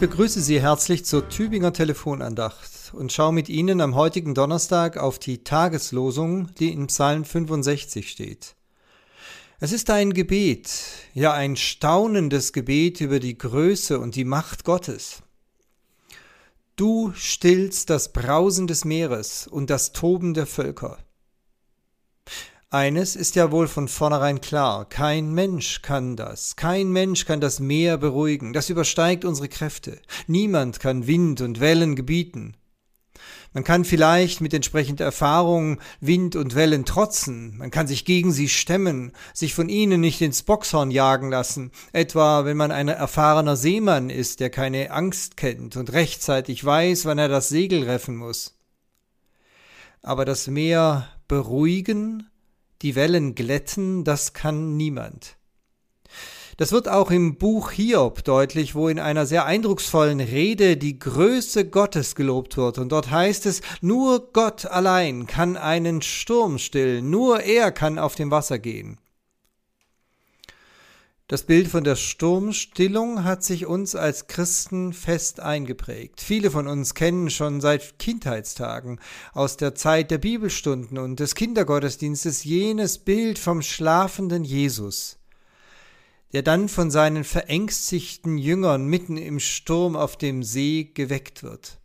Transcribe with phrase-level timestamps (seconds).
[0.00, 5.42] begrüße Sie herzlich zur Tübinger Telefonandacht und schaue mit Ihnen am heutigen Donnerstag auf die
[5.42, 8.54] Tageslosung, die in Psalm 65 steht.
[9.58, 10.70] Es ist ein Gebet,
[11.14, 15.24] ja ein staunendes Gebet über die Größe und die Macht Gottes.
[16.76, 20.98] Du stillst das Brausen des Meeres und das Toben der Völker.
[22.70, 27.60] Eines ist ja wohl von vornherein klar, kein Mensch kann das, kein Mensch kann das
[27.60, 32.58] Meer beruhigen, das übersteigt unsere Kräfte, niemand kann Wind und Wellen gebieten.
[33.54, 38.50] Man kann vielleicht mit entsprechender Erfahrung Wind und Wellen trotzen, man kann sich gegen sie
[38.50, 44.10] stemmen, sich von ihnen nicht ins Boxhorn jagen lassen, etwa wenn man ein erfahrener Seemann
[44.10, 48.58] ist, der keine Angst kennt und rechtzeitig weiß, wann er das Segel reffen muss.
[50.02, 52.28] Aber das Meer beruhigen,
[52.82, 55.36] die Wellen glätten, das kann niemand.
[56.58, 61.68] Das wird auch im Buch Hiob deutlich, wo in einer sehr eindrucksvollen Rede die Größe
[61.68, 62.78] Gottes gelobt wird.
[62.78, 68.16] Und dort heißt es, nur Gott allein kann einen Sturm stillen, nur er kann auf
[68.16, 68.98] dem Wasser gehen.
[71.30, 76.22] Das Bild von der Sturmstillung hat sich uns als Christen fest eingeprägt.
[76.22, 78.98] Viele von uns kennen schon seit Kindheitstagen
[79.34, 85.18] aus der Zeit der Bibelstunden und des Kindergottesdienstes jenes Bild vom schlafenden Jesus,
[86.32, 91.78] der dann von seinen verängstigten Jüngern mitten im Sturm auf dem See geweckt wird.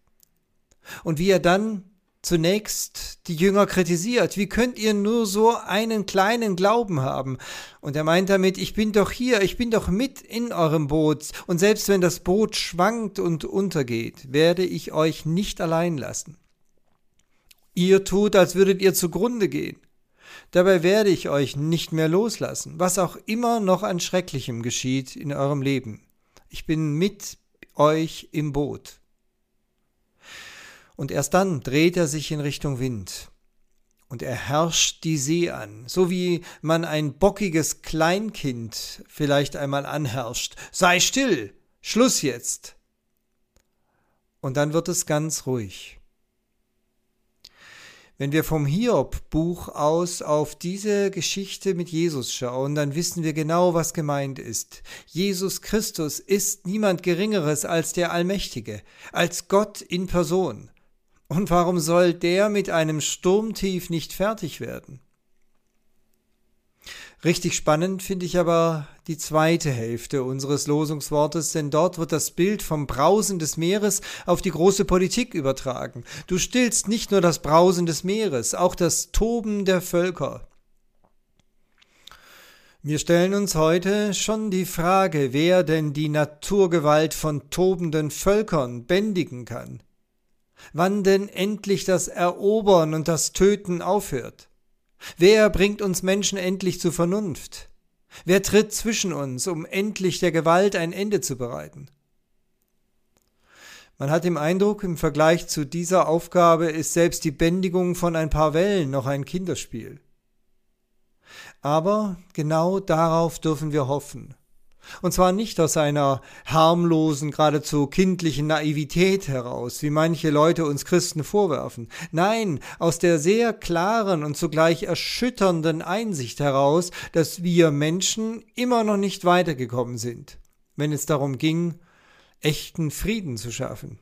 [1.03, 1.83] Und wie er dann
[2.23, 4.38] zunächst die Jünger kritisiert.
[4.38, 7.38] Wie könnt ihr nur so einen kleinen Glauben haben?
[7.81, 11.29] Und er meint damit, ich bin doch hier, ich bin doch mit in eurem Boot,
[11.45, 16.38] und selbst wenn das Boot schwankt und untergeht, werde ich euch nicht allein lassen.
[17.75, 19.77] Ihr tut, als würdet ihr zugrunde gehen.
[20.51, 25.33] Dabei werde ich euch nicht mehr loslassen, was auch immer noch an Schrecklichem geschieht in
[25.33, 26.01] eurem Leben.
[26.49, 27.38] Ich bin mit
[27.75, 29.03] euch im Boot
[30.96, 33.30] und erst dann dreht er sich in Richtung Wind.
[34.08, 40.56] Und er herrscht die See an, so wie man ein bockiges Kleinkind vielleicht einmal anherrscht.
[40.72, 42.76] Sei still, Schluss jetzt.
[44.40, 46.00] Und dann wird es ganz ruhig.
[48.20, 53.74] Wenn wir vom Hiob-Buch aus auf diese Geschichte mit Jesus schauen, dann wissen wir genau,
[53.74, 54.84] was gemeint ist.
[55.08, 60.70] Jesus Christus ist niemand Geringeres als der Allmächtige, als Gott in Person.
[61.33, 64.99] Und warum soll der mit einem Sturmtief nicht fertig werden?
[67.23, 72.61] Richtig spannend finde ich aber die zweite Hälfte unseres Losungswortes, denn dort wird das Bild
[72.61, 76.03] vom Brausen des Meeres auf die große Politik übertragen.
[76.27, 80.47] Du stillst nicht nur das Brausen des Meeres, auch das Toben der Völker.
[82.83, 89.45] Wir stellen uns heute schon die Frage, wer denn die Naturgewalt von tobenden Völkern bändigen
[89.45, 89.81] kann
[90.72, 94.50] wann denn endlich das Erobern und das Töten aufhört?
[95.18, 97.69] Wer bringt uns Menschen endlich zur Vernunft?
[98.25, 101.88] Wer tritt zwischen uns, um endlich der Gewalt ein Ende zu bereiten?
[103.97, 108.30] Man hat den Eindruck, im Vergleich zu dieser Aufgabe ist selbst die Bändigung von ein
[108.30, 110.00] paar Wellen noch ein Kinderspiel.
[111.62, 114.35] Aber genau darauf dürfen wir hoffen.
[115.01, 121.23] Und zwar nicht aus einer harmlosen, geradezu kindlichen Naivität heraus, wie manche Leute uns Christen
[121.23, 121.88] vorwerfen.
[122.11, 128.97] Nein, aus der sehr klaren und zugleich erschütternden Einsicht heraus, dass wir Menschen immer noch
[128.97, 130.38] nicht weitergekommen sind,
[130.75, 131.75] wenn es darum ging,
[132.41, 134.00] echten Frieden zu schaffen.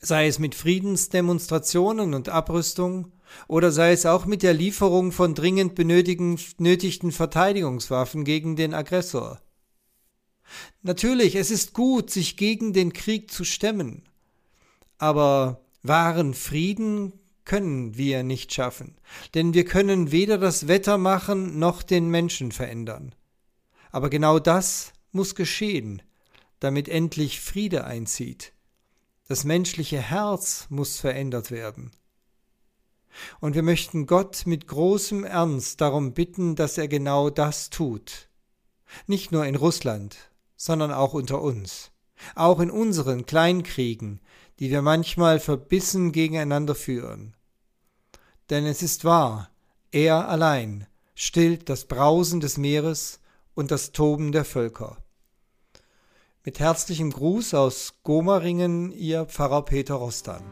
[0.00, 3.12] Sei es mit Friedensdemonstrationen und Abrüstung,
[3.48, 9.40] oder sei es auch mit der Lieferung von dringend benötigten Verteidigungswaffen gegen den Aggressor.
[10.82, 14.02] Natürlich, es ist gut, sich gegen den Krieg zu stemmen,
[14.98, 17.12] aber wahren Frieden
[17.44, 18.96] können wir nicht schaffen,
[19.34, 23.14] denn wir können weder das Wetter machen noch den Menschen verändern.
[23.90, 26.02] Aber genau das muss geschehen,
[26.60, 28.52] damit endlich Friede einzieht.
[29.28, 31.90] Das menschliche Herz muss verändert werden.
[33.40, 38.28] Und wir möchten Gott mit großem Ernst darum bitten, dass er genau das tut.
[39.06, 40.30] Nicht nur in Russland,
[40.62, 41.90] sondern auch unter uns,
[42.36, 44.20] auch in unseren Kleinkriegen,
[44.60, 47.34] die wir manchmal verbissen gegeneinander führen.
[48.48, 49.50] Denn es ist wahr,
[49.90, 50.86] er allein
[51.16, 53.18] stillt das Brausen des Meeres
[53.54, 54.98] und das Toben der Völker.
[56.44, 60.44] Mit herzlichem Gruß aus Gomaringen, Ihr Pfarrer Peter Rostan.